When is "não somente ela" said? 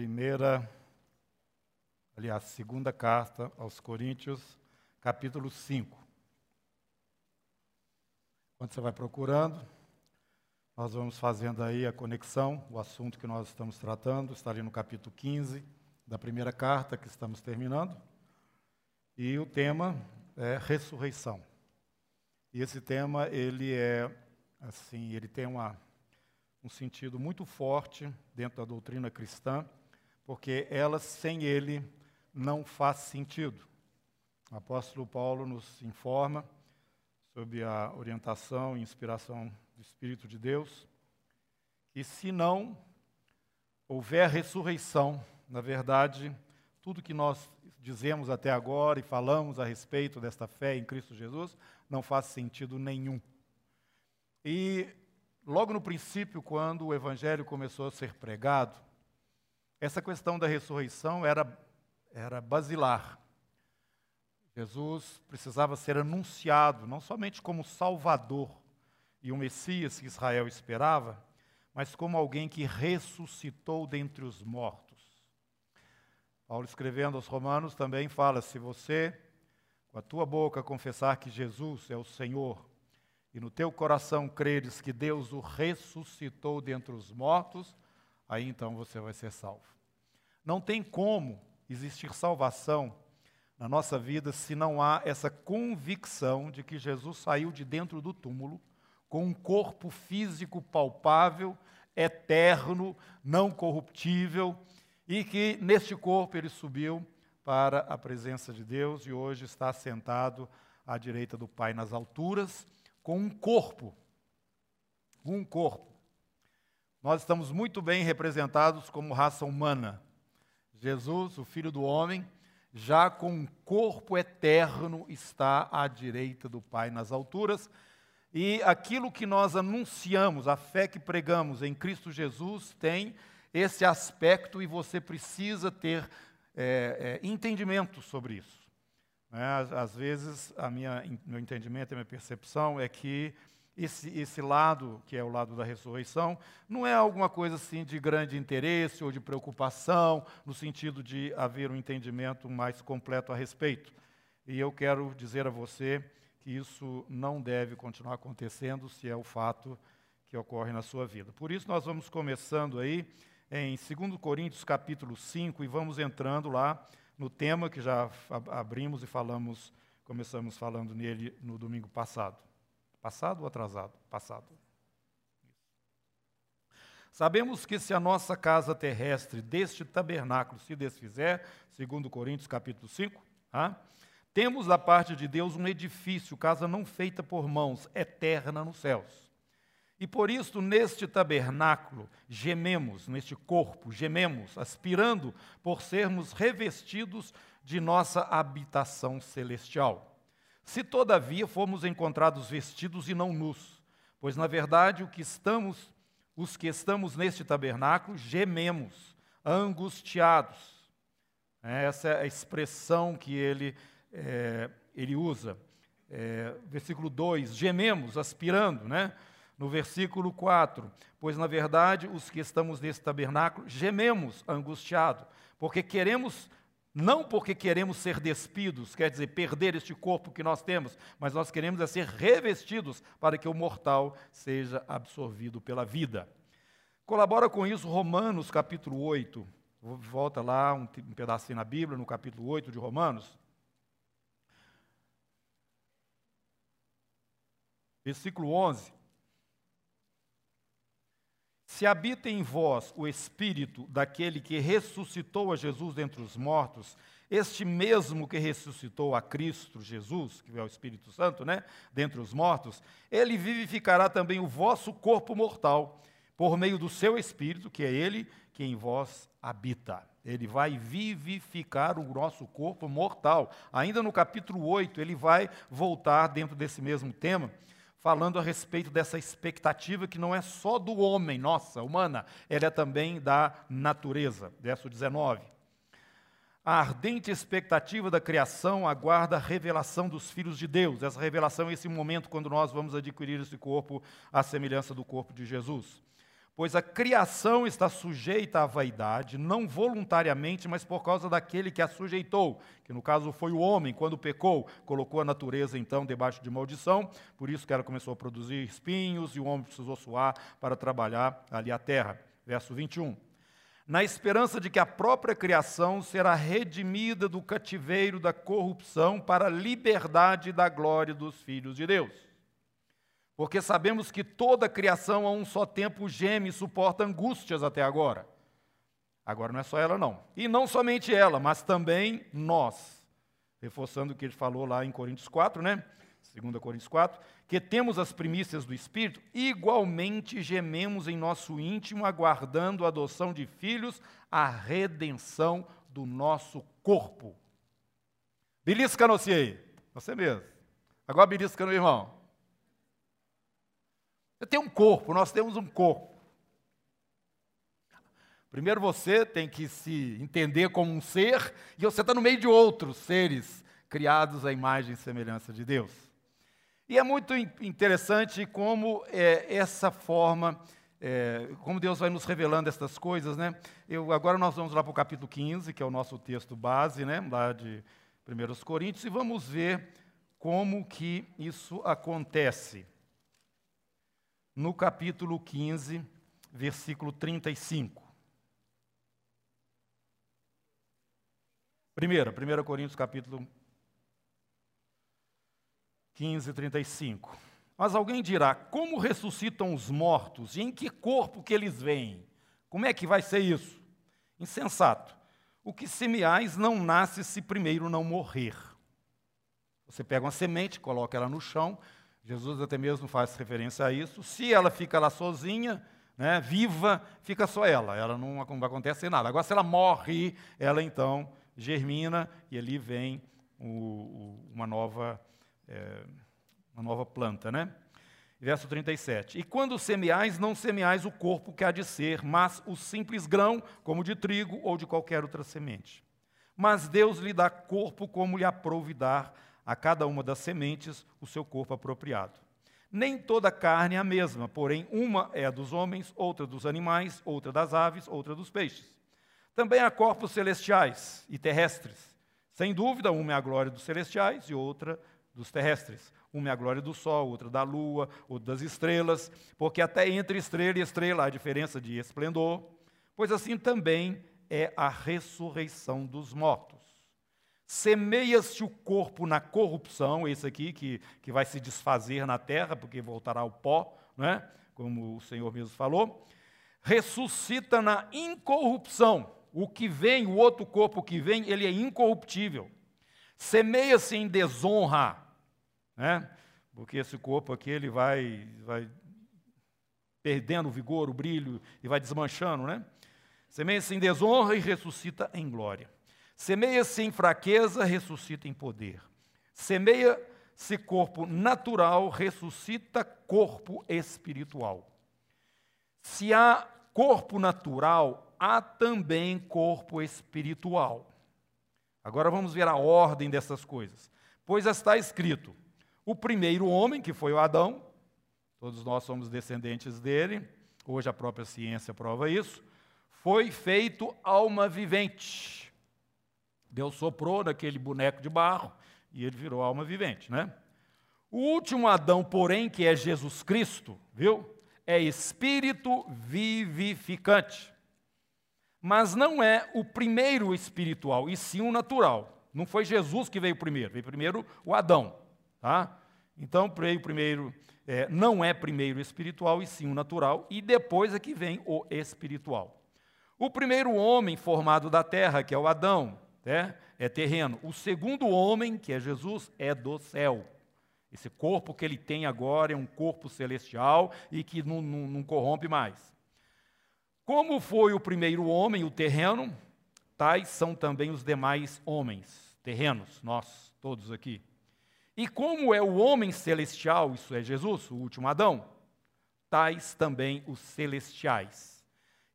330.46-331.40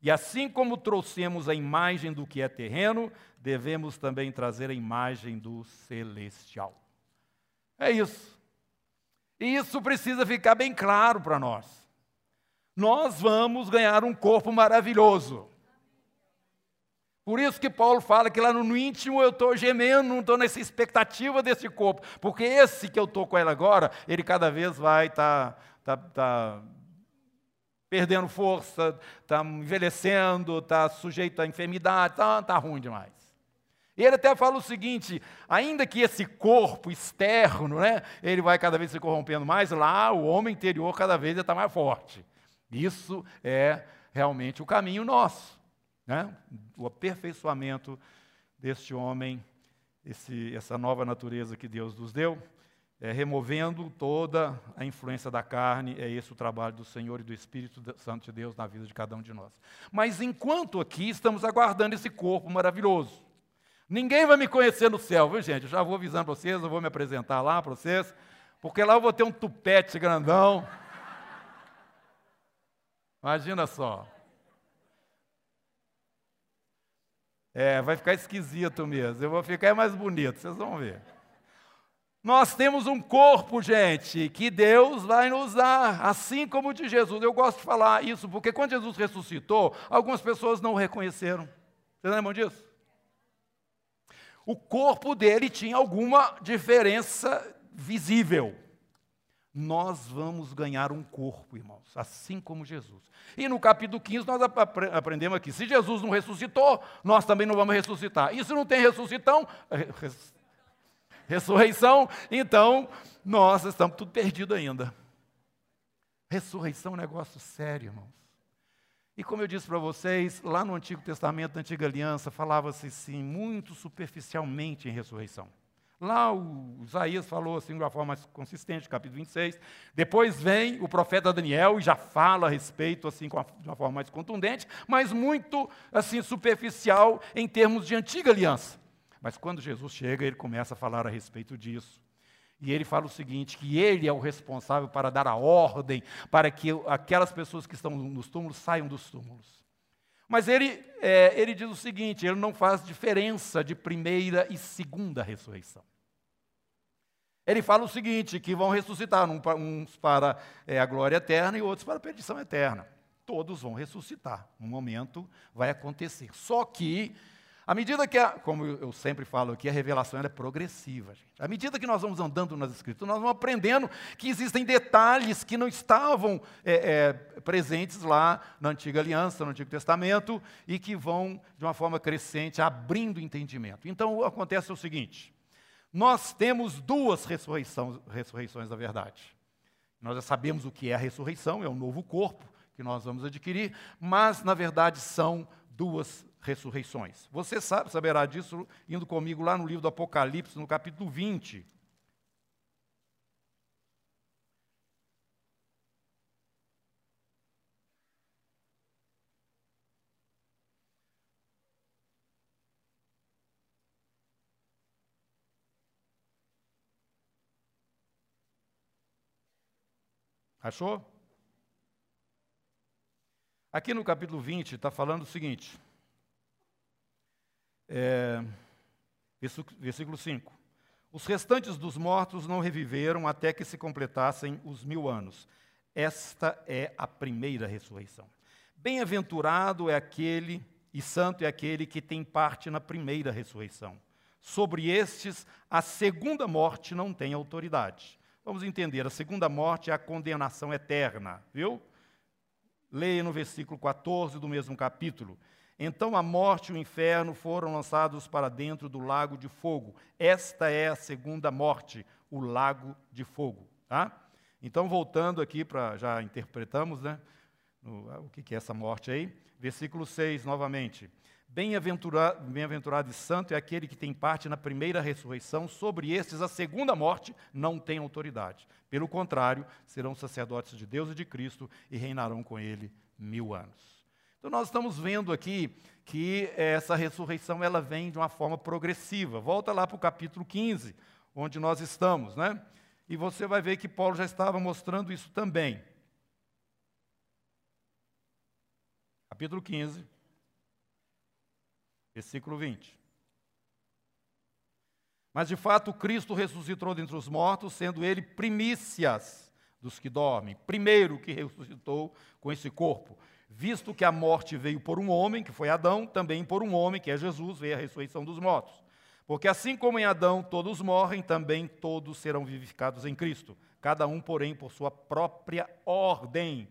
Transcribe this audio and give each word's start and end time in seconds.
E 0.06 0.12
assim 0.12 0.48
como 0.48 0.78
trouxemos 0.78 1.50
a 1.50 1.56
imagem 1.56 2.14
do 2.14 2.28
que 2.28 2.40
é 2.40 2.48
terreno, 2.48 3.12
devemos 3.40 3.98
também 3.98 4.32
trazer 4.32 4.70
a 4.70 4.74
imagem 4.74 5.40
do 5.40 5.64
celestial. 5.64 6.80
É 7.76 7.90
isso. 7.90 8.40
E 9.40 9.56
isso 9.56 9.82
precisa 9.82 10.24
ficar 10.24 10.54
bem 10.54 10.76
claro 10.76 11.20
para 11.20 11.40
nós. 11.40 11.66
nós 12.76 13.20
vamos 13.20 13.68
ganhar 13.68 14.04
um 14.04 14.14
corpo 14.14 14.52
maravilhoso. 14.52 15.50
Por 17.24 17.40
isso 17.40 17.60
que 17.60 17.68
Paulo 17.68 18.00
fala 18.00 18.30
que 18.30 18.40
lá 18.40 18.54
no 18.54 18.78
íntimo 18.78 19.24
eu 19.24 19.30
estou 19.30 19.58
gemendo, 19.58 20.08
não 20.08 20.20
estou 20.20 20.38
nessa 20.38 20.60
expectativa 20.60 21.42
desse 21.42 21.68
corpo, 21.68 22.04
porque 22.22 22.44
esse 22.44 22.90
que 22.90 23.00
eu 23.00 23.06
estou 23.06 23.26
com 23.26 23.40
ele 23.40 23.50
agora, 23.50 23.90
ele 24.08 24.22
cada 24.22 24.52
vez 24.52 24.78
vai 24.78 25.08
estar 25.08 25.54
tá, 25.84 25.98
tá, 25.98 26.10
tá 26.10 26.62
perdendo 27.90 28.28
força, 28.28 29.00
está 29.22 29.44
envelhecendo, 29.44 30.60
está 30.60 30.90
sujeito 30.90 31.42
a 31.42 31.48
enfermidade, 31.48 32.14
está 32.14 32.42
tá 32.42 32.58
ruim 32.58 32.82
demais. 32.82 33.14
E 33.98 34.04
ele 34.04 34.16
até 34.16 34.36
fala 34.36 34.58
o 34.58 34.62
seguinte: 34.62 35.22
ainda 35.48 35.86
que 35.86 36.02
esse 36.02 36.26
corpo 36.26 36.92
externo, 36.92 37.80
né, 37.80 38.02
ele 38.22 38.42
vai 38.42 38.58
cada 38.60 38.78
vez 38.78 38.92
se 38.92 39.00
corrompendo 39.00 39.46
mais, 39.46 39.72
lá 39.72 40.12
o 40.12 40.26
homem 40.26 40.54
interior 40.54 40.96
cada 40.96 41.18
vez 41.18 41.38
está 41.38 41.56
mais 41.56 41.72
forte. 41.72 42.26
Isso 42.72 43.24
é 43.44 43.84
realmente 44.12 44.62
o 44.62 44.66
caminho 44.66 45.06
nosso 45.06 45.56
né? 46.06 46.36
o 46.78 46.86
aperfeiçoamento 46.86 48.00
deste 48.58 48.94
homem, 48.94 49.44
esse, 50.06 50.56
essa 50.56 50.78
nova 50.78 51.04
natureza 51.04 51.58
que 51.58 51.68
Deus 51.68 51.96
nos 51.98 52.14
deu, 52.14 52.38
é, 53.06 53.12
removendo 53.12 53.88
toda 53.92 54.60
a 54.76 54.84
influência 54.84 55.30
da 55.30 55.44
carne, 55.44 55.96
é 56.00 56.10
esse 56.10 56.32
o 56.32 56.36
trabalho 56.36 56.76
do 56.76 56.84
Senhor 56.84 57.20
e 57.20 57.24
do 57.24 57.32
Espírito 57.32 57.80
Santo 58.00 58.26
de 58.26 58.32
Deus 58.32 58.56
na 58.56 58.66
vida 58.66 58.84
de 58.84 58.96
cada 58.96 59.16
um 59.16 59.22
de 59.22 59.32
nós. 59.32 59.54
Mas 59.92 60.22
enquanto 60.22 60.82
aqui 60.82 61.08
estamos 61.08 61.46
aguardando 61.46 61.94
esse 61.94 62.10
corpo 62.10 62.50
maravilhoso, 62.50 63.24
ninguém 63.88 64.26
vai 64.26 64.38
me 64.38 64.48
conhecer 64.48 64.90
no 64.90 64.98
céu, 64.98 65.30
viu 65.30 65.40
gente? 65.40 65.64
Eu 65.64 65.70
já 65.70 65.84
vou 65.84 65.94
avisando 65.94 66.26
para 66.26 66.34
vocês, 66.34 66.64
eu 66.64 66.68
vou 66.68 66.82
me 66.82 66.88
apresentar 66.88 67.44
lá 67.44 67.62
para 67.62 67.76
vocês, 67.76 68.12
porque 68.60 68.84
lá 68.84 68.96
eu 68.96 69.02
vou 69.02 69.14
ter 69.14 69.22
um 69.22 69.32
tupete 69.32 70.00
grandão. 70.00 70.68
Imagina 73.22 73.68
só. 73.68 74.08
É, 77.54 77.84
vai 77.84 77.96
ficar 77.96 78.16
esquisito 78.16 78.88
mesmo. 78.88 79.24
Eu 79.24 79.30
vou 79.30 79.44
ficar 79.44 79.76
mais 79.76 79.94
bonito, 79.94 80.40
vocês 80.40 80.56
vão 80.58 80.78
ver. 80.78 81.00
Nós 82.26 82.56
temos 82.56 82.88
um 82.88 83.00
corpo, 83.00 83.62
gente, 83.62 84.30
que 84.30 84.50
Deus 84.50 85.04
vai 85.04 85.30
nos 85.30 85.54
dar, 85.54 86.04
assim 86.04 86.48
como 86.48 86.70
o 86.70 86.74
de 86.74 86.90
Jesus. 86.90 87.22
Eu 87.22 87.32
gosto 87.32 87.60
de 87.60 87.64
falar 87.64 88.04
isso, 88.04 88.28
porque 88.28 88.52
quando 88.52 88.72
Jesus 88.72 88.98
ressuscitou, 88.98 89.76
algumas 89.92 90.22
pessoas 90.22 90.60
não 90.60 90.74
o 90.74 90.76
reconheceram. 90.76 91.48
Vocês 92.02 92.16
lembram 92.16 92.34
disso? 92.34 92.66
O 94.44 94.56
corpo 94.56 95.14
dele 95.14 95.52
tinha 95.52 95.76
alguma 95.76 96.36
diferença 96.42 97.56
visível 97.72 98.56
nós 99.56 100.06
vamos 100.08 100.52
ganhar 100.52 100.92
um 100.92 101.02
corpo, 101.02 101.56
irmãos, 101.56 101.90
assim 101.96 102.42
como 102.42 102.66
Jesus. 102.66 103.10
E 103.38 103.48
no 103.48 103.58
capítulo 103.58 104.02
15 104.02 104.28
nós 104.28 104.42
aprendemos 104.92 105.38
aqui: 105.38 105.50
se 105.50 105.66
Jesus 105.66 106.02
não 106.02 106.10
ressuscitou, 106.10 106.84
nós 107.02 107.24
também 107.24 107.48
não 107.48 107.56
vamos 107.56 107.74
ressuscitar. 107.74 108.36
E 108.36 108.44
se 108.44 108.52
não 108.52 108.66
tem 108.66 108.82
ressuscitão, 108.82 109.48
ressurreição, 111.28 112.10
então 112.30 112.88
nós 113.24 113.64
estamos 113.66 113.98
tudo 113.98 114.12
perdido 114.12 114.54
ainda. 114.54 114.94
Ressurreição 116.30 116.94
é 116.94 116.96
um 116.96 116.98
negócio 116.98 117.40
sério, 117.40 117.88
irmãos. 117.88 118.14
E 119.18 119.24
como 119.24 119.42
eu 119.42 119.48
disse 119.48 119.66
para 119.66 119.78
vocês, 119.78 120.42
lá 120.44 120.66
no 120.66 120.76
Antigo 120.76 121.02
Testamento, 121.02 121.56
na 121.56 121.62
Antiga 121.62 121.86
Aliança, 121.86 122.30
falava-se 122.30 122.92
sim, 122.92 123.24
muito 123.24 123.74
superficialmente 123.74 124.90
em 124.90 124.92
ressurreição. 124.92 125.48
Lá 126.02 126.34
o 126.34 126.84
Isaías 126.84 127.26
falou 127.26 127.56
assim 127.56 127.74
de 127.74 127.80
uma 127.80 127.90
forma 127.90 128.08
mais 128.08 128.26
consistente, 128.34 128.90
capítulo 128.90 129.20
26. 129.20 129.58
Depois 129.94 130.42
vem 130.42 130.82
o 130.82 130.90
profeta 130.90 131.32
Daniel 131.32 131.80
e 131.80 131.82
já 131.82 131.96
fala 131.96 132.48
a 132.48 132.50
respeito 132.50 133.08
assim 133.08 133.30
de 133.30 133.68
uma 133.70 133.76
forma 133.76 133.96
mais 133.96 134.10
contundente, 134.10 134.68
mas 134.88 135.14
muito 135.14 135.70
assim 135.94 136.22
superficial 136.22 137.22
em 137.34 137.48
termos 137.48 137.88
de 137.88 137.96
antiga 137.96 138.32
aliança. 138.32 138.78
Mas 139.26 139.38
quando 139.38 139.60
Jesus 139.60 139.92
chega, 139.92 140.24
ele 140.24 140.36
começa 140.36 140.76
a 140.76 140.78
falar 140.78 141.08
a 141.08 141.10
respeito 141.10 141.58
disso. 141.58 142.00
E 142.62 142.72
ele 142.72 142.86
fala 142.86 143.08
o 143.08 143.10
seguinte: 143.10 143.58
que 143.58 143.80
ele 143.80 144.08
é 144.08 144.14
o 144.14 144.20
responsável 144.20 144.88
para 144.88 145.10
dar 145.10 145.26
a 145.26 145.34
ordem 145.34 146.04
para 146.30 146.52
que 146.52 146.70
aquelas 146.86 147.32
pessoas 147.32 147.66
que 147.66 147.74
estão 147.74 147.90
nos 147.90 148.30
túmulos 148.30 148.56
saiam 148.56 148.88
dos 148.88 149.10
túmulos. 149.10 149.66
Mas 150.28 150.48
ele, 150.48 150.80
é, 151.02 151.34
ele 151.42 151.56
diz 151.56 151.68
o 151.68 151.76
seguinte: 151.76 152.24
ele 152.24 152.40
não 152.40 152.54
faz 152.54 152.86
diferença 152.86 153.64
de 153.64 153.74
primeira 153.74 154.46
e 154.48 154.60
segunda 154.60 155.24
ressurreição. 155.24 155.82
Ele 157.48 157.64
fala 157.64 157.84
o 157.84 157.90
seguinte: 157.90 158.40
que 158.40 158.56
vão 158.56 158.70
ressuscitar, 158.70 159.28
uns 159.28 159.98
para 159.98 160.38
é, 160.68 160.80
a 160.80 160.86
glória 160.86 161.16
eterna 161.16 161.58
e 161.58 161.64
outros 161.64 161.84
para 161.84 161.96
a 161.96 162.00
perdição 162.00 162.40
eterna. 162.40 162.88
Todos 163.26 163.64
vão 163.64 163.74
ressuscitar. 163.74 164.48
Um 164.60 164.68
momento 164.68 165.28
vai 165.52 165.72
acontecer. 165.72 166.30
Só 166.32 166.64
que 166.64 167.16
à 167.68 167.74
medida 167.74 168.08
que, 168.08 168.18
a, 168.18 168.30
como 168.32 168.66
eu 168.66 168.92
sempre 168.92 169.26
falo 169.26 169.54
aqui, 169.54 169.68
a 169.68 169.72
revelação 169.72 170.20
é 170.20 170.30
progressiva, 170.30 171.16
gente. 171.16 171.28
À 171.40 171.48
medida 171.48 171.80
que 171.80 171.88
nós 171.88 172.02
vamos 172.02 172.20
andando 172.20 172.56
nas 172.56 172.72
Escrituras, 172.72 173.08
nós 173.08 173.18
vamos 173.18 173.32
aprendendo 173.32 173.90
que 174.18 174.30
existem 174.30 174.64
detalhes 174.64 175.44
que 175.44 175.58
não 175.58 175.68
estavam 175.68 176.42
é, 176.64 176.74
é, 176.74 177.14
presentes 177.42 178.04
lá 178.04 178.40
na 178.60 178.70
Antiga 178.70 179.00
Aliança, 179.00 179.44
no 179.44 179.52
Antigo 179.52 179.70
Testamento, 179.70 180.42
e 180.68 180.78
que 180.78 180.96
vão, 180.96 181.42
de 181.58 181.66
uma 181.66 181.74
forma 181.74 182.00
crescente, 182.00 182.62
abrindo 182.62 183.20
entendimento. 183.20 183.88
Então, 183.88 184.24
acontece 184.24 184.72
o 184.72 184.76
seguinte: 184.76 185.34
nós 185.92 186.34
temos 186.34 186.80
duas 186.80 187.26
ressurreições, 187.26 188.00
ressurreições 188.12 188.70
da 188.70 188.76
verdade. 188.76 189.36
Nós 190.00 190.16
já 190.16 190.22
sabemos 190.22 190.66
o 190.66 190.72
que 190.72 190.92
é 190.92 190.94
a 190.94 191.00
ressurreição, 191.00 191.64
é 191.64 191.70
um 191.70 191.76
novo 191.76 192.04
corpo 192.04 192.46
que 192.76 192.84
nós 192.84 193.06
vamos 193.06 193.24
adquirir, 193.24 193.74
mas, 194.00 194.44
na 194.44 194.54
verdade, 194.54 195.00
são 195.00 195.48
duas 195.72 196.26
ressurreições. 196.46 197.28
Você 197.32 197.60
sabe, 197.60 197.92
saberá 197.92 198.26
disso 198.26 198.68
indo 198.88 199.06
comigo 199.06 199.44
lá 199.44 199.58
no 199.58 199.66
livro 199.66 199.82
do 199.82 199.88
Apocalipse, 199.88 200.58
no 200.58 200.68
capítulo 200.68 201.10
20. 201.10 201.66
Achou? 220.62 221.04
Aqui 223.72 223.94
no 223.94 224.04
capítulo 224.04 224.40
20 224.42 224.76
está 224.76 224.90
falando 224.90 225.22
o 225.22 225.26
seguinte: 225.26 225.80
é, 227.88 228.44
versículo 229.80 230.18
5. 230.18 230.54
Os 231.12 231.26
restantes 231.26 231.78
dos 231.78 231.98
mortos 231.98 232.48
não 232.48 232.60
reviveram 232.60 233.28
até 233.28 233.54
que 233.54 233.64
se 233.64 233.78
completassem 233.78 234.60
os 234.66 234.84
mil 234.84 235.08
anos. 235.08 235.48
Esta 235.94 236.62
é 236.68 236.94
a 236.98 237.08
primeira 237.08 237.68
ressurreição. 237.68 238.30
Bem-aventurado 238.76 239.90
é 239.90 239.96
aquele 239.96 240.62
e 240.94 241.02
santo 241.02 241.44
é 241.44 241.48
aquele 241.48 241.86
que 241.86 242.02
tem 242.02 242.24
parte 242.24 242.70
na 242.70 242.80
primeira 242.80 243.32
ressurreição. 243.32 244.00
Sobre 244.42 244.90
estes, 244.90 245.48
a 245.70 245.82
segunda 245.82 246.48
morte 246.48 246.94
não 246.94 247.14
tem 247.14 247.34
autoridade. 247.34 248.20
Vamos 248.44 248.62
entender, 248.62 249.08
a 249.08 249.10
segunda 249.10 249.50
morte 249.50 249.90
é 249.90 249.94
a 249.94 249.98
condenação 249.98 250.74
eterna, 250.74 251.44
viu? 251.54 251.82
Leia 252.92 253.24
no 253.24 253.34
versículo 253.34 253.80
14 253.80 254.40
do 254.40 254.48
mesmo 254.48 254.78
capítulo. 254.78 255.38
Então 255.78 256.16
a 256.16 256.24
morte 256.24 256.72
e 256.72 256.76
o 256.76 256.78
inferno 256.78 257.34
foram 257.34 257.74
lançados 257.74 258.28
para 258.28 258.50
dentro 258.50 258.88
do 258.88 259.00
lago 259.00 259.38
de 259.38 259.50
fogo. 259.50 259.96
Esta 260.18 260.70
é 260.70 260.88
a 260.88 260.96
segunda 260.96 261.52
morte, 261.52 262.06
o 262.32 262.40
lago 262.40 262.96
de 263.12 263.24
fogo. 263.24 263.68
Tá? 263.88 264.12
Então, 264.62 264.90
voltando 264.90 265.42
aqui 265.42 265.64
para. 265.64 265.96
Já 265.98 266.22
interpretamos 266.22 267.02
né, 267.02 267.20
o 267.84 268.30
que 268.30 268.56
é 268.56 268.58
essa 268.58 268.74
morte 268.74 269.12
aí. 269.12 269.32
Versículo 269.60 270.06
6, 270.06 270.46
novamente. 270.46 271.10
Bem-aventurado, 271.48 272.42
bem-aventurado 272.50 273.10
e 273.10 273.14
santo 273.14 273.54
é 273.54 273.58
aquele 273.58 273.88
que 273.88 273.96
tem 273.96 274.14
parte 274.14 274.50
na 274.50 274.58
primeira 274.58 275.00
ressurreição, 275.00 275.70
sobre 275.70 276.12
estes 276.12 276.42
a 276.42 276.50
segunda 276.50 276.96
morte 276.96 277.34
não 277.54 277.80
tem 277.80 277.98
autoridade. 277.98 278.68
Pelo 278.90 279.08
contrário, 279.08 279.66
serão 279.86 280.14
sacerdotes 280.14 280.78
de 280.78 280.86
Deus 280.86 281.12
e 281.12 281.16
de 281.16 281.24
Cristo 281.24 281.70
e 281.90 281.96
reinarão 281.96 282.44
com 282.44 282.60
ele 282.60 282.92
mil 283.18 283.54
anos. 283.54 283.95
Então 284.46 284.60
nós 284.60 284.68
estamos 284.68 285.00
vendo 285.00 285.34
aqui 285.34 285.76
que 286.06 286.52
essa 286.56 286.96
ressurreição 286.96 287.64
ela 287.64 287.82
vem 287.82 288.12
de 288.12 288.20
uma 288.20 288.30
forma 288.30 288.56
progressiva. 288.56 289.40
Volta 289.40 289.74
lá 289.74 289.88
para 289.88 289.96
o 289.96 290.00
capítulo 290.00 290.46
15, 290.46 290.96
onde 291.34 291.58
nós 291.58 291.80
estamos, 291.80 292.36
né? 292.36 292.64
E 293.10 293.18
você 293.18 293.48
vai 293.48 293.60
ver 293.60 293.76
que 293.76 293.88
Paulo 293.88 294.16
já 294.16 294.24
estava 294.24 294.60
mostrando 294.60 295.12
isso 295.12 295.32
também. 295.32 295.84
Capítulo 299.32 299.64
15, 299.64 300.06
versículo 302.14 302.56
20. 302.56 303.00
Mas 305.34 305.48
de 305.48 305.56
fato 305.56 305.92
Cristo 305.92 306.36
ressuscitou 306.36 306.94
dentre 306.94 307.16
os 307.16 307.28
mortos, 307.28 307.74
sendo 307.74 308.06
ele 308.06 308.22
primícias 308.22 309.52
dos 309.82 309.98
que 309.98 310.08
dormem. 310.08 310.56
Primeiro 310.68 311.20
que 311.20 311.34
ressuscitou 311.34 312.16
com 312.40 312.52
esse 312.52 312.70
corpo. 312.70 313.18
Visto 313.48 313.94
que 313.94 314.04
a 314.04 314.12
morte 314.12 314.58
veio 314.58 314.80
por 314.80 315.00
um 315.00 315.10
homem, 315.10 315.44
que 315.44 315.52
foi 315.52 315.70
Adão, 315.70 316.06
também 316.06 316.44
por 316.44 316.62
um 316.64 316.74
homem, 316.74 317.00
que 317.00 317.12
é 317.12 317.18
Jesus, 317.18 317.60
veio 317.60 317.76
a 317.76 317.80
ressurreição 317.80 318.26
dos 318.26 318.40
mortos. 318.40 318.84
Porque 319.28 319.48
assim 319.48 319.76
como 319.76 319.98
em 319.98 320.06
Adão 320.06 320.44
todos 320.44 320.82
morrem, 320.82 321.22
também 321.22 321.68
todos 321.68 322.18
serão 322.18 322.46
vivificados 322.46 323.06
em 323.06 323.16
Cristo. 323.16 323.58
Cada 323.82 324.06
um, 324.06 324.22
porém, 324.22 324.56
por 324.56 324.72
sua 324.72 324.92
própria 324.92 325.70
ordem. 325.86 326.68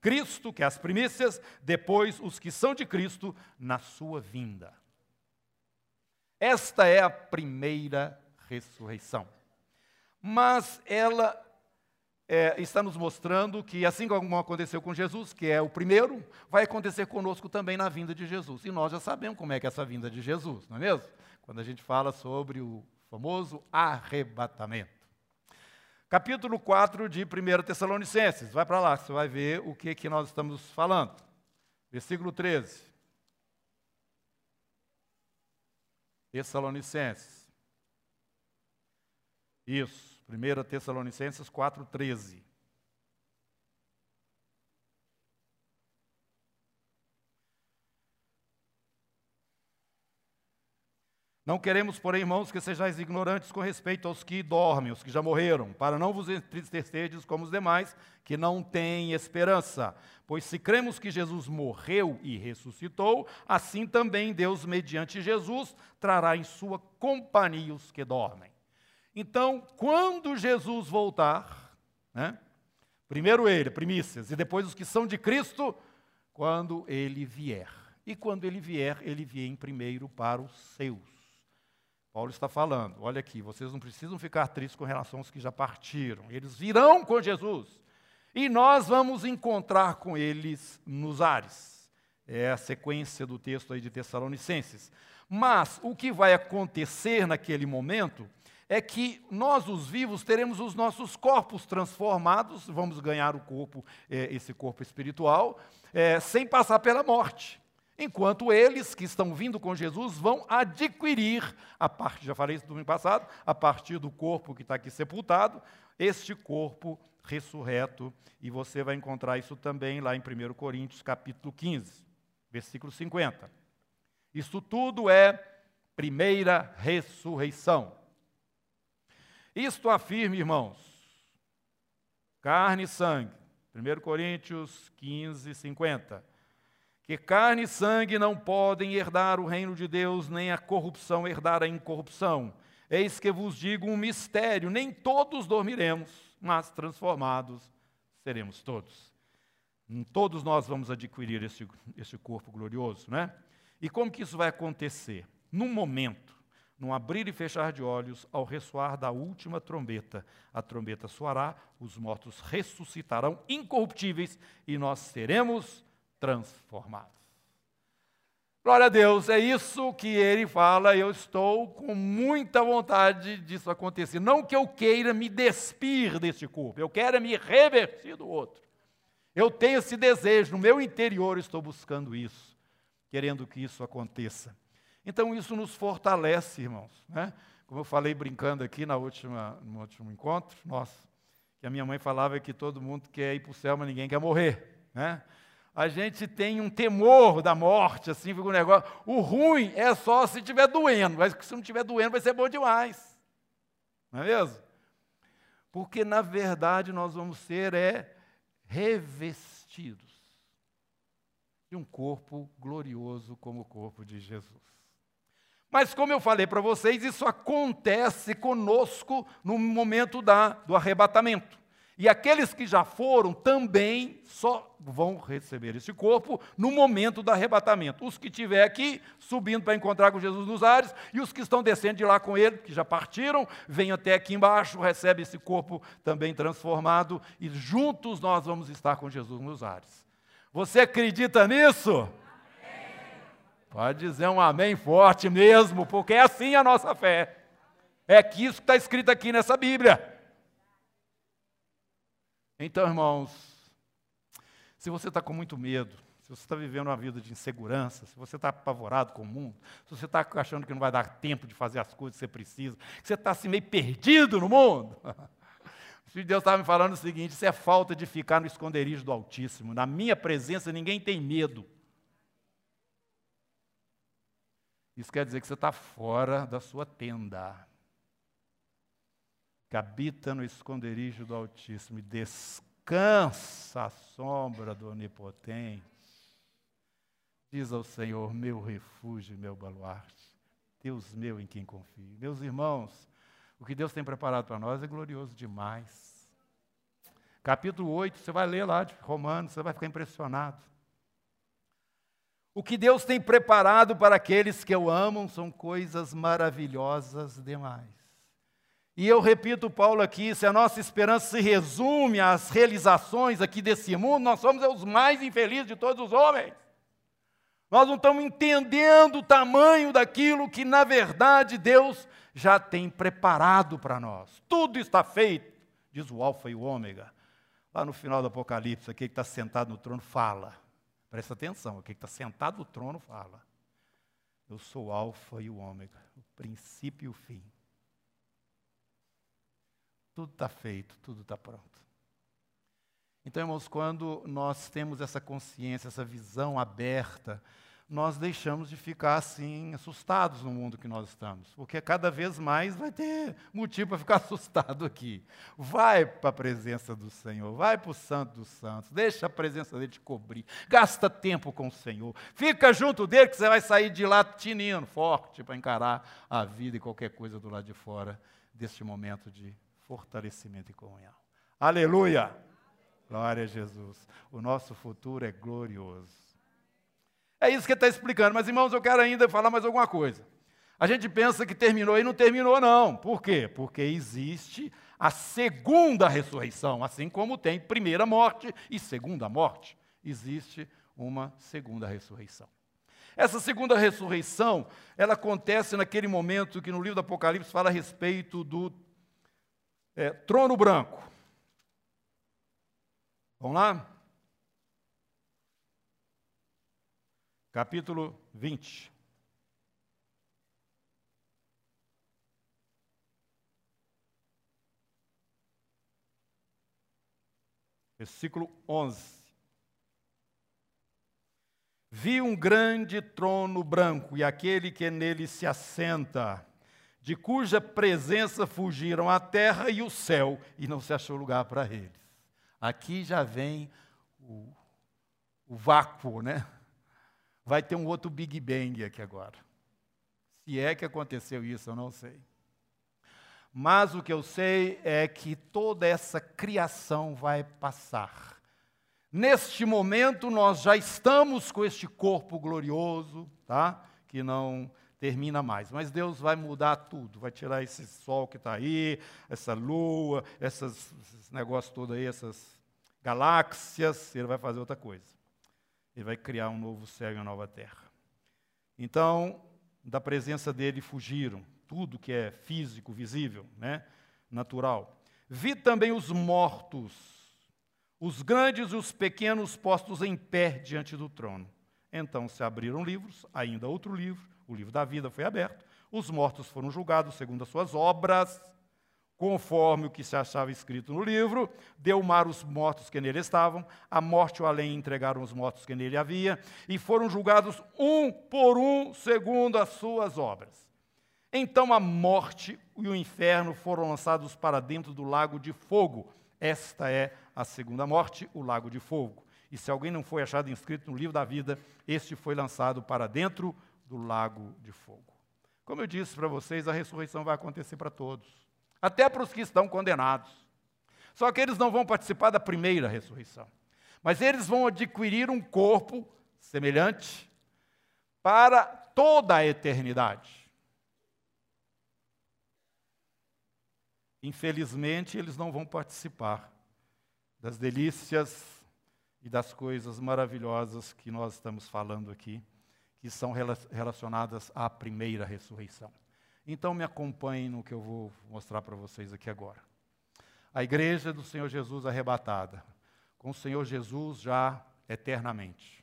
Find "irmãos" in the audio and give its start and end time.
52.20-52.52, 130.36-130.78, 186.62-187.04, 252.86-253.34, 292.42-293.08, 343.42-343.68, 378.46-378.72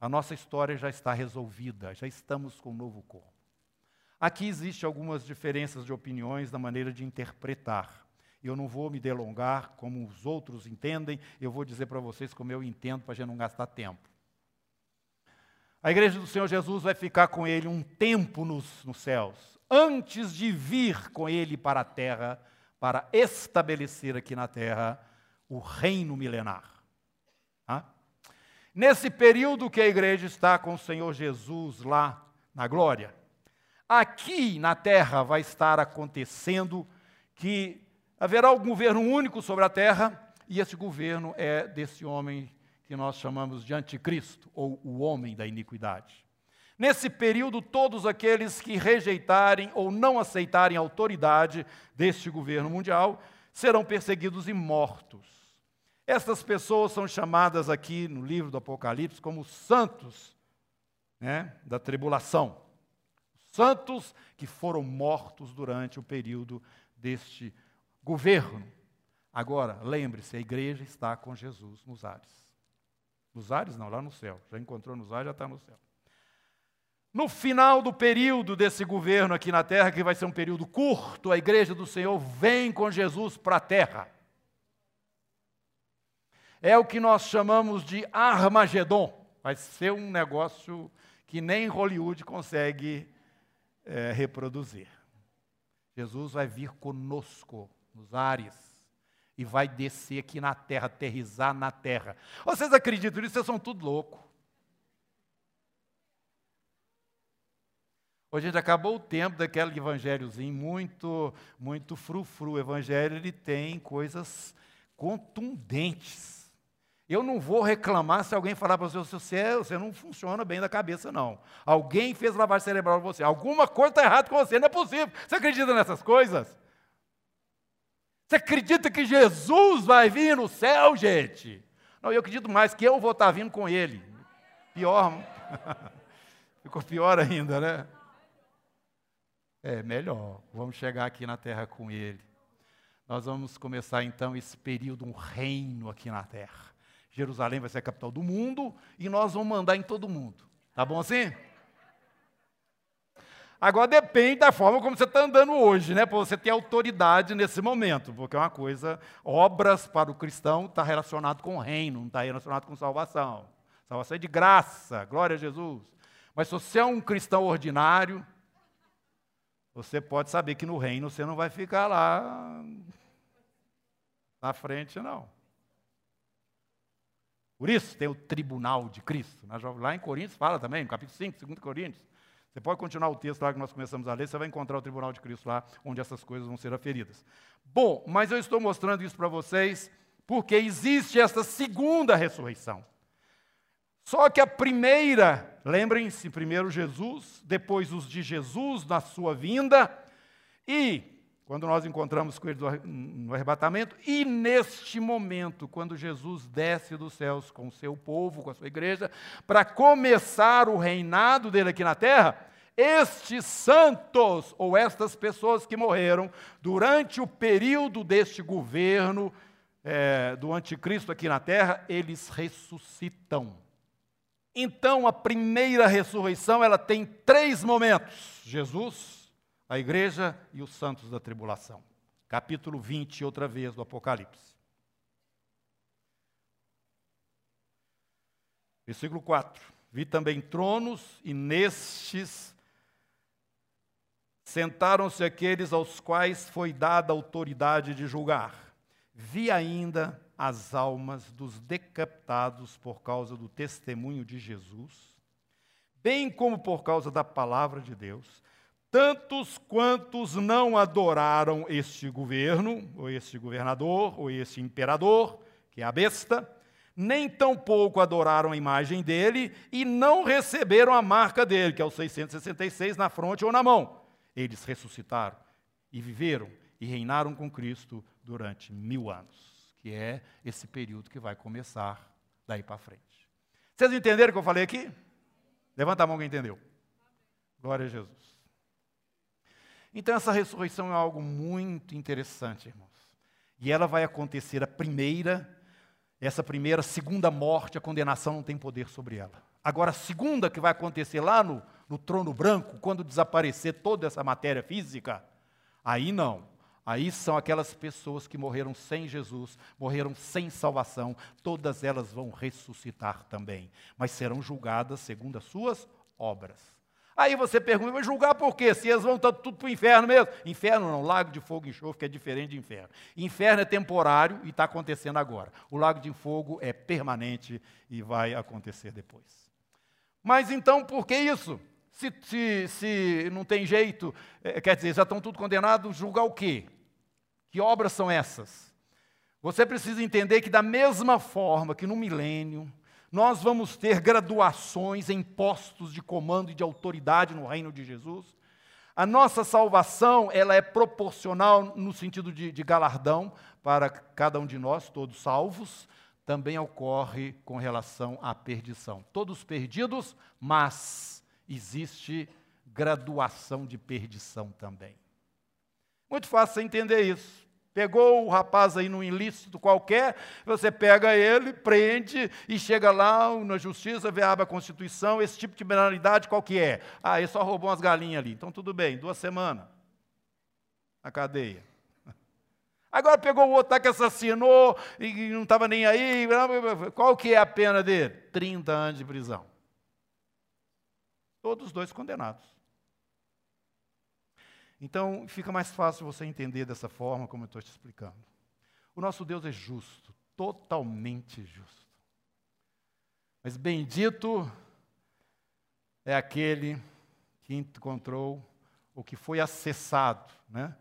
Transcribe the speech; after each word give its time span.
A 0.00 0.08
nossa 0.08 0.34
história 0.34 0.76
já 0.76 0.90
está 0.90 1.12
resolvida, 1.12 1.94
já 1.94 2.06
estamos 2.06 2.60
com 2.60 2.70
um 2.70 2.76
novo 2.76 3.02
corpo. 3.02 3.32
Aqui 4.20 4.46
existem 4.46 4.86
algumas 4.86 5.24
diferenças 5.24 5.84
de 5.84 5.92
opiniões 5.92 6.50
na 6.50 6.58
maneira 6.58 6.92
de 6.92 7.04
interpretar. 7.04 8.04
Eu 8.42 8.56
não 8.56 8.66
vou 8.66 8.90
me 8.90 8.98
delongar 8.98 9.70
como 9.76 10.04
os 10.06 10.26
outros 10.26 10.66
entendem, 10.66 11.20
eu 11.40 11.50
vou 11.50 11.64
dizer 11.64 11.86
para 11.86 12.00
vocês 12.00 12.34
como 12.34 12.50
eu 12.50 12.62
entendo 12.62 13.02
para 13.02 13.12
a 13.12 13.14
gente 13.14 13.28
não 13.28 13.36
gastar 13.36 13.66
tempo. 13.66 14.10
A 15.80 15.90
igreja 15.90 16.18
do 16.18 16.26
Senhor 16.26 16.46
Jesus 16.48 16.82
vai 16.82 16.94
ficar 16.94 17.28
com 17.28 17.46
ele 17.46 17.66
um 17.66 17.82
tempo 17.82 18.44
nos, 18.44 18.84
nos 18.84 18.98
céus, 18.98 19.58
antes 19.74 20.34
de 20.34 20.52
vir 20.52 21.10
com 21.12 21.26
ele 21.26 21.56
para 21.56 21.80
a 21.80 21.84
terra 21.84 22.38
para 22.78 23.08
estabelecer 23.10 24.14
aqui 24.14 24.36
na 24.36 24.46
terra 24.46 25.00
o 25.48 25.58
reino 25.58 26.14
milenar. 26.14 26.70
Nesse 28.74 29.10
período 29.10 29.70
que 29.70 29.80
a 29.80 29.86
igreja 29.86 30.26
está 30.26 30.58
com 30.58 30.74
o 30.74 30.78
Senhor 30.78 31.12
Jesus 31.12 31.82
lá 31.82 32.26
na 32.54 32.66
glória, 32.66 33.14
aqui 33.86 34.58
na 34.58 34.74
terra 34.74 35.22
vai 35.22 35.42
estar 35.42 35.78
acontecendo 35.78 36.86
que 37.34 37.86
haverá 38.18 38.50
um 38.50 38.58
governo 38.58 39.00
único 39.00 39.42
sobre 39.42 39.64
a 39.64 39.68
terra, 39.68 40.32
e 40.48 40.58
esse 40.58 40.74
governo 40.74 41.34
é 41.36 41.66
desse 41.68 42.04
homem 42.04 42.50
que 42.86 42.96
nós 42.96 43.16
chamamos 43.16 43.62
de 43.62 43.74
anticristo, 43.74 44.50
ou 44.54 44.80
o 44.82 45.00
homem 45.00 45.36
da 45.36 45.46
iniquidade. 45.46 46.21
Nesse 46.82 47.08
período, 47.08 47.62
todos 47.62 48.04
aqueles 48.04 48.60
que 48.60 48.76
rejeitarem 48.76 49.70
ou 49.72 49.88
não 49.88 50.18
aceitarem 50.18 50.76
a 50.76 50.80
autoridade 50.80 51.64
deste 51.94 52.28
governo 52.28 52.68
mundial 52.68 53.22
serão 53.52 53.84
perseguidos 53.84 54.48
e 54.48 54.52
mortos. 54.52 55.24
Essas 56.04 56.42
pessoas 56.42 56.90
são 56.90 57.06
chamadas 57.06 57.70
aqui 57.70 58.08
no 58.08 58.26
livro 58.26 58.50
do 58.50 58.56
Apocalipse 58.56 59.20
como 59.20 59.44
santos 59.44 60.36
né, 61.20 61.56
da 61.62 61.78
tribulação. 61.78 62.60
Santos 63.52 64.12
que 64.36 64.44
foram 64.44 64.82
mortos 64.82 65.54
durante 65.54 66.00
o 66.00 66.02
período 66.02 66.60
deste 66.96 67.54
governo. 68.02 68.60
Agora, 69.32 69.78
lembre-se, 69.84 70.36
a 70.36 70.40
igreja 70.40 70.82
está 70.82 71.16
com 71.16 71.32
Jesus 71.32 71.84
nos 71.86 72.04
ares. 72.04 72.50
Nos 73.32 73.52
ares, 73.52 73.76
não, 73.76 73.88
lá 73.88 74.02
no 74.02 74.10
céu. 74.10 74.40
Já 74.50 74.58
encontrou 74.58 74.96
nos 74.96 75.12
ares, 75.12 75.26
já 75.26 75.30
está 75.30 75.46
no 75.46 75.60
céu. 75.60 75.78
No 77.12 77.28
final 77.28 77.82
do 77.82 77.92
período 77.92 78.56
desse 78.56 78.84
governo 78.84 79.34
aqui 79.34 79.52
na 79.52 79.62
terra, 79.62 79.92
que 79.92 80.02
vai 80.02 80.14
ser 80.14 80.24
um 80.24 80.32
período 80.32 80.66
curto, 80.66 81.30
a 81.30 81.36
igreja 81.36 81.74
do 81.74 81.86
Senhor 81.86 82.18
vem 82.18 82.72
com 82.72 82.90
Jesus 82.90 83.36
para 83.36 83.56
a 83.56 83.60
terra. 83.60 84.08
É 86.62 86.78
o 86.78 86.84
que 86.84 86.98
nós 86.98 87.22
chamamos 87.22 87.84
de 87.84 88.06
Armagedon. 88.12 89.26
Vai 89.42 89.56
ser 89.56 89.92
um 89.92 90.10
negócio 90.10 90.90
que 91.26 91.40
nem 91.40 91.66
Hollywood 91.66 92.24
consegue 92.24 93.06
é, 93.84 94.12
reproduzir. 94.12 94.88
Jesus 95.94 96.32
vai 96.32 96.46
vir 96.46 96.70
conosco 96.74 97.68
nos 97.94 98.14
ares 98.14 98.54
e 99.36 99.44
vai 99.44 99.68
descer 99.68 100.20
aqui 100.20 100.40
na 100.40 100.54
terra, 100.54 100.86
aterrizar 100.86 101.52
na 101.52 101.70
terra. 101.70 102.16
Vocês 102.44 102.72
acreditam 102.72 103.20
nisso? 103.20 103.34
Vocês 103.34 103.46
são 103.46 103.58
tudo 103.58 103.84
louco. 103.84 104.31
Hoje 108.34 108.46
a 108.46 108.48
gente 108.48 108.58
acabou 108.58 108.96
o 108.96 108.98
tempo 108.98 109.36
daquele 109.36 109.76
evangelhozinho 109.76 110.54
muito, 110.54 111.34
muito 111.60 111.94
frufru. 111.94 112.52
O 112.52 112.58
evangelho 112.58 113.14
ele 113.14 113.30
tem 113.30 113.78
coisas 113.78 114.54
contundentes. 114.96 116.50
Eu 117.06 117.22
não 117.22 117.38
vou 117.38 117.60
reclamar 117.60 118.24
se 118.24 118.34
alguém 118.34 118.54
falar 118.54 118.78
para 118.78 118.88
você, 118.88 118.96
você, 118.96 119.56
você 119.56 119.76
não 119.76 119.92
funciona 119.92 120.46
bem 120.46 120.62
da 120.62 120.68
cabeça, 120.68 121.12
não. 121.12 121.38
Alguém 121.66 122.14
fez 122.14 122.34
lavagem 122.34 122.64
cerebral 122.64 123.02
para 123.02 123.12
você. 123.12 123.22
Alguma 123.22 123.68
coisa 123.68 123.90
está 123.90 124.04
errada 124.04 124.30
com 124.30 124.38
você, 124.38 124.58
não 124.58 124.64
é 124.64 124.70
possível. 124.70 125.12
Você 125.28 125.34
acredita 125.34 125.74
nessas 125.74 126.02
coisas? 126.02 126.58
Você 128.26 128.36
acredita 128.36 128.90
que 128.90 129.04
Jesus 129.04 129.84
vai 129.84 130.08
vir 130.08 130.34
no 130.34 130.48
céu, 130.48 130.96
gente? 130.96 131.62
Não, 132.00 132.10
eu 132.10 132.20
acredito 132.20 132.50
mais 132.50 132.72
que 132.72 132.86
eu 132.86 132.98
vou 132.98 133.10
estar 133.10 133.30
vindo 133.30 133.50
com 133.50 133.68
ele. 133.68 134.02
Pior. 134.72 135.12
Ficou 136.64 136.82
pior 136.82 137.18
ainda, 137.18 137.60
né? 137.60 137.86
É 139.64 139.80
melhor, 139.80 140.40
vamos 140.52 140.74
chegar 140.74 141.06
aqui 141.06 141.24
na 141.24 141.36
terra 141.36 141.68
com 141.68 141.88
Ele. 141.88 142.20
Nós 143.08 143.26
vamos 143.26 143.56
começar 143.56 144.02
então 144.02 144.34
esse 144.34 144.56
período, 144.56 145.04
um 145.04 145.12
reino 145.12 145.88
aqui 145.88 146.10
na 146.10 146.24
terra. 146.24 146.72
Jerusalém 147.12 147.60
vai 147.60 147.68
ser 147.68 147.78
a 147.78 147.82
capital 147.82 148.10
do 148.10 148.24
mundo 148.24 148.74
e 148.98 149.08
nós 149.08 149.34
vamos 149.34 149.48
mandar 149.48 149.76
em 149.76 149.82
todo 149.82 150.08
mundo. 150.08 150.44
Tá 150.74 150.84
bom 150.84 150.98
assim? 150.98 151.32
Agora 153.60 153.86
depende 153.86 154.40
da 154.40 154.50
forma 154.50 154.80
como 154.80 154.96
você 154.96 155.04
está 155.04 155.20
andando 155.20 155.52
hoje, 155.52 155.94
né? 155.94 156.04
Para 156.04 156.18
você 156.18 156.36
ter 156.36 156.50
autoridade 156.50 157.32
nesse 157.32 157.62
momento, 157.62 158.12
porque 158.12 158.34
é 158.34 158.38
uma 158.40 158.50
coisa, 158.50 158.98
obras 159.24 159.86
para 159.86 160.10
o 160.10 160.14
cristão 160.16 160.66
está 160.66 160.82
relacionado 160.82 161.40
com 161.40 161.56
o 161.56 161.60
reino, 161.60 162.00
não 162.00 162.08
está 162.08 162.22
relacionado 162.22 162.66
com 162.66 162.74
salvação. 162.74 163.48
Salvação 163.88 164.16
é 164.16 164.18
de 164.18 164.26
graça, 164.26 165.04
glória 165.04 165.34
a 165.34 165.38
Jesus. 165.38 165.80
Mas 166.34 166.48
se 166.48 166.54
você 166.54 166.80
é 166.80 166.84
um 166.84 167.00
cristão 167.00 167.44
ordinário, 167.44 168.26
você 169.74 170.00
pode 170.00 170.30
saber 170.30 170.54
que 170.54 170.66
no 170.66 170.76
reino 170.78 171.08
você 171.10 171.24
não 171.24 171.36
vai 171.36 171.48
ficar 171.50 171.86
lá 171.86 172.62
na 174.40 174.52
frente, 174.52 175.00
não. 175.00 175.28
Por 177.58 177.70
isso 177.70 177.96
tem 177.96 178.08
o 178.08 178.14
tribunal 178.14 178.88
de 178.88 179.00
Cristo. 179.00 179.46
Lá 179.78 179.94
em 179.94 179.98
Coríntios 179.98 180.36
fala 180.36 180.58
também, 180.58 180.82
no 180.82 180.90
capítulo 180.90 181.16
5, 181.16 181.46
2 181.46 181.58
Coríntios. 181.60 182.04
Você 182.52 182.60
pode 182.60 182.78
continuar 182.78 183.08
o 183.08 183.16
texto 183.16 183.40
lá 183.40 183.52
que 183.52 183.58
nós 183.58 183.72
começamos 183.72 184.06
a 184.08 184.14
ler, 184.14 184.28
você 184.28 184.36
vai 184.36 184.46
encontrar 184.46 184.76
o 184.76 184.82
tribunal 184.82 185.12
de 185.12 185.20
Cristo 185.20 185.48
lá, 185.48 185.64
onde 185.84 186.00
essas 186.00 186.22
coisas 186.22 186.46
vão 186.46 186.56
ser 186.56 186.74
aferidas. 186.74 187.24
Bom, 187.64 188.04
mas 188.06 188.30
eu 188.30 188.38
estou 188.38 188.60
mostrando 188.60 189.02
isso 189.02 189.16
para 189.16 189.28
vocês 189.28 189.90
porque 190.26 190.56
existe 190.56 191.18
essa 191.18 191.42
segunda 191.42 192.14
ressurreição. 192.14 192.84
Só 194.04 194.28
que 194.28 194.40
a 194.40 194.46
primeira, 194.46 195.60
lembrem-se, 195.64 196.28
primeiro 196.28 196.70
Jesus, 196.70 197.42
depois 197.44 197.92
os 197.92 198.08
de 198.08 198.22
Jesus 198.22 198.84
na 198.84 199.00
sua 199.00 199.34
vinda, 199.34 199.90
e 200.66 201.02
quando 201.44 201.66
nós 201.66 201.84
encontramos 201.84 202.38
com 202.38 202.48
ele 202.48 202.60
no 202.84 203.34
arrebatamento, 203.34 203.94
e 204.06 204.24
neste 204.24 204.98
momento, 204.98 205.68
quando 205.68 205.96
Jesus 205.96 206.46
desce 206.46 206.96
dos 206.96 207.12
céus 207.12 207.50
com 207.50 207.68
o 207.68 207.72
seu 207.72 207.96
povo, 207.96 208.42
com 208.42 208.50
a 208.50 208.54
sua 208.54 208.66
igreja, 208.66 209.10
para 209.46 209.64
começar 209.64 210.68
o 210.68 210.78
reinado 210.78 211.50
dele 211.50 211.70
aqui 211.70 211.84
na 211.84 211.94
terra, 211.94 212.38
estes 212.76 213.44
santos, 213.44 214.54
ou 214.56 214.76
estas 214.76 215.14
pessoas 215.14 215.66
que 215.66 215.76
morreram 215.76 216.30
durante 216.62 217.20
o 217.20 217.26
período 217.26 218.02
deste 218.02 218.40
governo 218.40 219.32
é, 219.84 220.36
do 220.36 220.52
anticristo 220.52 221.12
aqui 221.12 221.28
na 221.28 221.38
terra, 221.38 221.84
eles 221.88 222.28
ressuscitam. 222.28 223.54
Então, 224.54 225.06
a 225.06 225.12
primeira 225.12 225.86
ressurreição, 225.86 226.62
ela 226.62 226.78
tem 226.78 227.06
três 227.06 227.64
momentos: 227.64 228.42
Jesus, 228.44 229.32
a 229.68 229.78
igreja 229.78 230.38
e 230.52 230.62
os 230.62 230.70
santos 230.74 231.10
da 231.10 231.18
tribulação. 231.18 231.82
Capítulo 232.28 232.78
20, 232.78 233.24
outra 233.24 233.48
vez, 233.48 233.74
do 233.74 233.82
Apocalipse. 233.82 234.52
Versículo 238.86 239.22
4. 239.22 239.72
Vi 239.90 240.04
também 240.04 240.40
tronos, 240.40 241.20
e 241.24 241.34
nestes 241.34 242.54
sentaram-se 244.44 245.24
aqueles 245.24 245.72
aos 245.72 246.00
quais 246.00 246.48
foi 246.48 246.72
dada 246.72 247.12
a 247.12 247.16
autoridade 247.16 247.94
de 247.94 248.06
julgar. 248.06 248.74
Vi 249.14 249.50
ainda 249.50 250.20
as 250.44 250.74
almas 250.74 251.30
dos 251.30 251.60
decapitados 251.60 252.76
por 252.78 253.00
causa 253.00 253.36
do 253.36 253.48
testemunho 253.48 254.24
de 254.24 254.40
Jesus, 254.40 255.16
bem 256.02 256.28
como 256.28 256.58
por 256.58 256.82
causa 256.82 257.12
da 257.12 257.22
palavra 257.22 257.80
de 257.80 257.94
Deus, 257.94 258.42
tantos 258.90 259.56
quantos 259.56 260.34
não 260.34 260.76
adoraram 260.76 261.64
este 261.68 262.10
governo, 262.10 262.90
ou 262.96 263.08
este 263.08 263.38
governador, 263.38 264.18
ou 264.18 264.28
este 264.32 264.60
imperador, 264.60 265.38
que 265.70 265.80
é 265.80 265.84
a 265.84 265.92
besta, 265.92 266.50
nem 266.96 267.28
tampouco 267.28 268.00
adoraram 268.00 268.50
a 268.50 268.56
imagem 268.56 269.00
dele 269.00 269.52
e 269.70 269.84
não 269.84 270.24
receberam 270.24 270.92
a 270.92 271.00
marca 271.00 271.46
dele, 271.46 271.72
que 271.72 271.80
é 271.80 271.84
o 271.84 271.90
666 271.90 272.96
na 272.96 273.08
fronte 273.08 273.44
ou 273.44 273.52
na 273.52 273.62
mão. 273.62 274.02
Eles 274.34 274.64
ressuscitaram 274.64 275.36
e 275.92 276.00
viveram 276.00 276.50
e 276.80 276.84
reinaram 276.84 277.32
com 277.32 277.48
Cristo 277.48 278.04
durante 278.24 278.72
mil 278.72 279.08
anos 279.08 279.51
que 279.82 279.92
é 279.92 280.22
esse 280.44 280.68
período 280.68 281.10
que 281.10 281.18
vai 281.18 281.34
começar 281.34 282.08
daí 282.46 282.62
para 282.62 282.78
frente. 282.78 283.28
Vocês 283.76 283.92
entenderam 283.92 284.30
o 284.30 284.32
que 284.32 284.38
eu 284.38 284.42
falei 284.42 284.62
aqui? 284.62 284.88
Levanta 285.76 286.04
a 286.04 286.06
mão 286.06 286.16
quem 286.16 286.28
entendeu. 286.28 286.56
Glória 287.60 287.86
a 287.86 287.88
Jesus. 287.88 288.36
Então, 289.92 290.14
essa 290.14 290.30
ressurreição 290.30 290.90
é 290.90 290.94
algo 290.94 291.20
muito 291.20 291.96
interessante, 291.96 292.68
irmãos. 292.68 292.88
E 293.58 293.72
ela 293.72 293.86
vai 293.88 294.04
acontecer 294.04 294.62
a 294.62 294.68
primeira, 294.68 295.48
essa 296.20 296.44
primeira, 296.44 296.80
segunda 296.80 297.30
morte, 297.30 297.76
a 297.76 297.80
condenação 297.80 298.34
não 298.34 298.42
tem 298.42 298.56
poder 298.56 298.88
sobre 298.88 299.16
ela. 299.16 299.42
Agora, 299.64 299.90
a 299.90 299.94
segunda 299.94 300.48
que 300.48 300.60
vai 300.60 300.70
acontecer 300.70 301.20
lá 301.20 301.42
no, 301.42 301.60
no 301.88 301.98
trono 301.98 302.32
branco, 302.32 302.78
quando 302.78 303.02
desaparecer 303.02 303.74
toda 303.82 304.06
essa 304.06 304.22
matéria 304.22 304.62
física, 304.62 305.24
aí 305.84 306.12
não. 306.12 306.51
Aí 306.84 307.12
são 307.12 307.36
aquelas 307.36 307.72
pessoas 307.72 308.26
que 308.26 308.36
morreram 308.36 308.74
sem 308.74 309.06
Jesus, 309.06 309.56
morreram 309.78 310.14
sem 310.14 310.50
salvação, 310.50 311.16
todas 311.42 311.84
elas 311.84 312.12
vão 312.12 312.30
ressuscitar 312.30 313.24
também, 313.28 313.70
mas 313.96 314.10
serão 314.10 314.42
julgadas 314.42 314.98
segundo 314.98 315.38
as 315.38 315.44
suas 315.44 315.88
obras. 316.18 316.72
Aí 317.16 317.36
você 317.36 317.60
pergunta, 317.60 317.92
mas 317.92 318.06
julgar 318.06 318.34
por 318.34 318.56
quê? 318.56 318.74
Se 318.74 318.88
eles 318.88 319.04
vão 319.04 319.18
tudo 319.18 319.52
para 319.52 319.66
o 319.66 319.70
inferno 319.70 320.08
mesmo? 320.08 320.28
Inferno 320.44 320.90
não, 320.90 321.02
lago 321.02 321.30
de 321.30 321.40
fogo 321.40 321.66
e 321.66 321.70
enxofre, 321.70 321.98
que 322.00 322.04
é 322.06 322.08
diferente 322.08 322.50
de 322.50 322.56
inferno. 322.56 322.88
Inferno 323.16 323.60
é 323.62 323.64
temporário 323.64 324.40
e 324.44 324.50
está 324.50 324.64
acontecendo 324.64 325.18
agora. 325.18 325.52
O 325.70 325.76
lago 325.76 326.00
de 326.00 326.12
fogo 326.12 326.58
é 326.62 326.72
permanente 326.72 327.60
e 327.90 328.02
vai 328.02 328.34
acontecer 328.34 328.90
depois. 328.90 329.52
Mas 330.22 330.50
então, 330.50 330.84
por 330.84 331.06
que 331.06 331.14
isso? 331.14 331.60
Se, 331.92 332.12
se, 332.22 332.68
se 332.68 333.30
não 333.30 333.44
tem 333.44 333.66
jeito, 333.66 334.14
é, 334.42 334.60
quer 334.60 334.74
dizer, 334.74 334.94
já 334.94 335.02
estão 335.02 335.20
tudo 335.20 335.38
condenados, 335.38 335.96
julgar 335.96 336.22
o 336.22 336.32
quê? 336.32 336.64
Que 337.52 337.60
obras 337.60 337.92
são 337.92 338.10
essas? 338.10 338.72
Você 339.42 339.66
precisa 339.66 340.02
entender 340.02 340.40
que, 340.40 340.48
da 340.48 340.62
mesma 340.62 341.18
forma 341.18 341.74
que 341.74 341.86
no 341.86 341.94
milênio, 341.94 342.72
nós 343.10 343.42
vamos 343.42 343.76
ter 343.76 344.00
graduações 344.00 345.10
em 345.10 345.22
postos 345.22 345.92
de 345.92 346.00
comando 346.00 346.50
e 346.50 346.54
de 346.54 346.62
autoridade 346.62 347.34
no 347.34 347.46
reino 347.46 347.70
de 347.70 347.84
Jesus. 347.84 348.34
A 348.96 349.04
nossa 349.04 349.44
salvação 349.44 350.30
ela 350.32 350.54
é 350.54 350.62
proporcional 350.62 351.76
no 351.76 351.92
sentido 351.92 352.32
de, 352.32 352.50
de 352.50 352.62
galardão 352.62 353.30
para 353.62 353.90
cada 353.90 354.40
um 354.40 354.46
de 354.46 354.58
nós, 354.58 354.88
todos 354.88 355.20
salvos, 355.20 355.86
também 356.24 356.58
ocorre 356.58 357.34
com 357.44 357.58
relação 357.58 358.18
à 358.22 358.34
perdição. 358.34 359.04
Todos 359.12 359.44
perdidos, 359.44 360.16
mas 360.40 361.22
existe 361.46 362.26
graduação 362.66 363.66
de 363.66 363.76
perdição 363.76 364.50
também. 364.52 365.01
Muito 366.12 366.28
fácil 366.28 366.56
você 366.56 366.62
entender 366.62 367.00
isso. 367.00 367.42
Pegou 367.72 368.26
o 368.26 368.28
rapaz 368.28 368.76
aí 368.76 368.86
num 368.86 369.02
ilícito 369.02 369.58
qualquer, 369.58 370.14
você 370.44 370.70
pega 370.70 371.16
ele, 371.16 371.54
prende 371.54 372.30
e 372.46 372.58
chega 372.58 372.90
lá 372.90 373.34
na 373.42 373.56
justiça, 373.56 374.10
vê 374.10 374.20
a 374.20 374.32
aba 374.32 374.44
Constituição, 374.44 375.22
esse 375.22 375.38
tipo 375.38 375.56
de 375.56 375.64
penalidade 375.64 376.28
qual 376.28 376.42
que 376.42 376.58
é? 376.58 376.82
Ah, 377.02 377.18
ele 377.18 377.28
só 377.28 377.42
roubou 377.42 377.70
umas 377.70 377.80
galinhas 377.80 378.18
ali. 378.18 378.32
Então 378.32 378.52
tudo 378.52 378.74
bem, 378.74 378.98
duas 378.98 379.16
semanas 379.16 379.64
na 381.02 381.10
cadeia. 381.10 381.64
Agora 382.92 383.16
pegou 383.16 383.48
o 383.48 383.52
outro 383.52 383.80
que 383.80 383.88
assassinou 383.88 384.76
e 385.00 385.30
não 385.30 385.44
estava 385.44 385.66
nem 385.66 385.86
aí. 385.86 386.28
Qual 386.94 387.16
que 387.16 387.32
é 387.32 387.38
a 387.38 387.46
pena 387.46 387.82
dele? 387.82 388.10
30 388.30 388.70
anos 388.70 388.98
de 388.98 389.04
prisão. 389.06 389.46
Todos 391.40 391.68
os 391.68 391.72
dois 391.72 391.90
condenados. 391.90 392.52
Então, 394.82 395.28
fica 395.28 395.52
mais 395.52 395.70
fácil 395.70 396.04
você 396.04 396.24
entender 396.24 396.64
dessa 396.64 396.88
forma, 396.88 397.28
como 397.28 397.44
eu 397.44 397.46
estou 397.46 397.62
te 397.62 397.70
explicando. 397.70 398.16
O 398.96 399.00
nosso 399.00 399.24
Deus 399.24 399.44
é 399.44 399.52
justo, 399.52 400.12
totalmente 400.36 401.44
justo. 401.44 401.86
Mas 403.44 403.56
bendito 403.56 404.50
é 406.04 406.16
aquele 406.16 406.82
que 407.44 407.54
encontrou, 407.54 408.44
ou 408.92 409.04
que 409.04 409.14
foi 409.14 409.38
acessado, 409.38 410.32
né, 410.48 410.76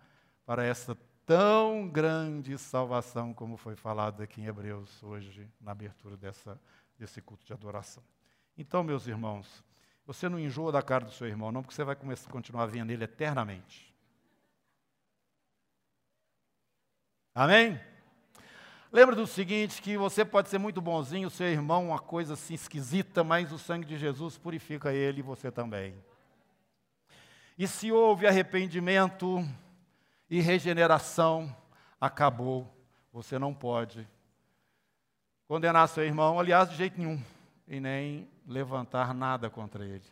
para 0.48 0.66
essa 0.66 0.98
tão 1.24 1.88
grande 1.88 2.58
salvação, 2.58 3.36
como 3.36 3.56
foi 3.56 3.76
falado 3.76 4.24
aqui 4.24 4.42
em 4.42 4.48
Hebreus 4.48 5.04
hoje, 5.04 5.48
na 5.62 5.74
abertura 5.74 6.18
dessa, 6.18 6.60
desse 6.98 7.22
culto 7.22 7.46
de 7.46 7.54
adoração. 7.54 8.04
Então, 8.58 8.84
meus 8.84 9.06
irmãos, 9.06 9.64
você 10.08 10.28
não 10.28 10.40
enjoa 10.40 10.72
da 10.72 10.82
cara 10.82 11.06
do 11.06 11.12
seu 11.12 11.28
irmão, 11.28 11.52
não, 11.52 11.62
porque 11.62 11.76
você 11.76 11.84
vai 11.84 11.96
começar 11.96 12.32
continuar 12.32 12.66
vendo 12.66 12.90
ele 12.90 13.04
eternamente. 13.04 13.91
Amém? 17.34 17.80
Lembra 18.92 19.16
do 19.16 19.26
seguinte, 19.26 19.82
que 19.82 19.96
você 19.98 20.26
pode 20.26 20.50
ser 20.50 20.58
muito 20.58 20.82
bonzinho, 20.82 21.30
seu 21.30 21.48
irmão 21.48 21.88
uma 21.88 22.00
coisa 22.00 22.34
assim 22.34 22.56
esquisita, 22.56 23.24
mas 23.24 23.54
o 23.54 23.58
sangue 23.58 23.86
de 23.86 23.98
Jesus 23.98 24.38
purifica 24.38 24.92
ele 24.92 25.20
e 25.20 25.24
você 25.24 25.50
também. 25.50 25.96
E 27.58 27.68
se 27.68 27.90
houve 27.90 28.28
arrependimento 28.28 29.48
e 30.30 30.42
regeneração, 30.42 31.56
acabou. 32.02 32.70
Você 33.14 33.40
não 33.40 33.54
pode 33.54 34.06
condenar 35.48 35.88
seu 35.88 36.04
irmão, 36.04 36.38
aliás, 36.38 36.70
de 36.70 36.76
jeito 36.76 37.00
nenhum, 37.00 37.22
e 37.68 37.80
nem 37.80 38.28
levantar 38.46 39.14
nada 39.14 39.50
contra 39.50 39.86
ele. 39.86 40.04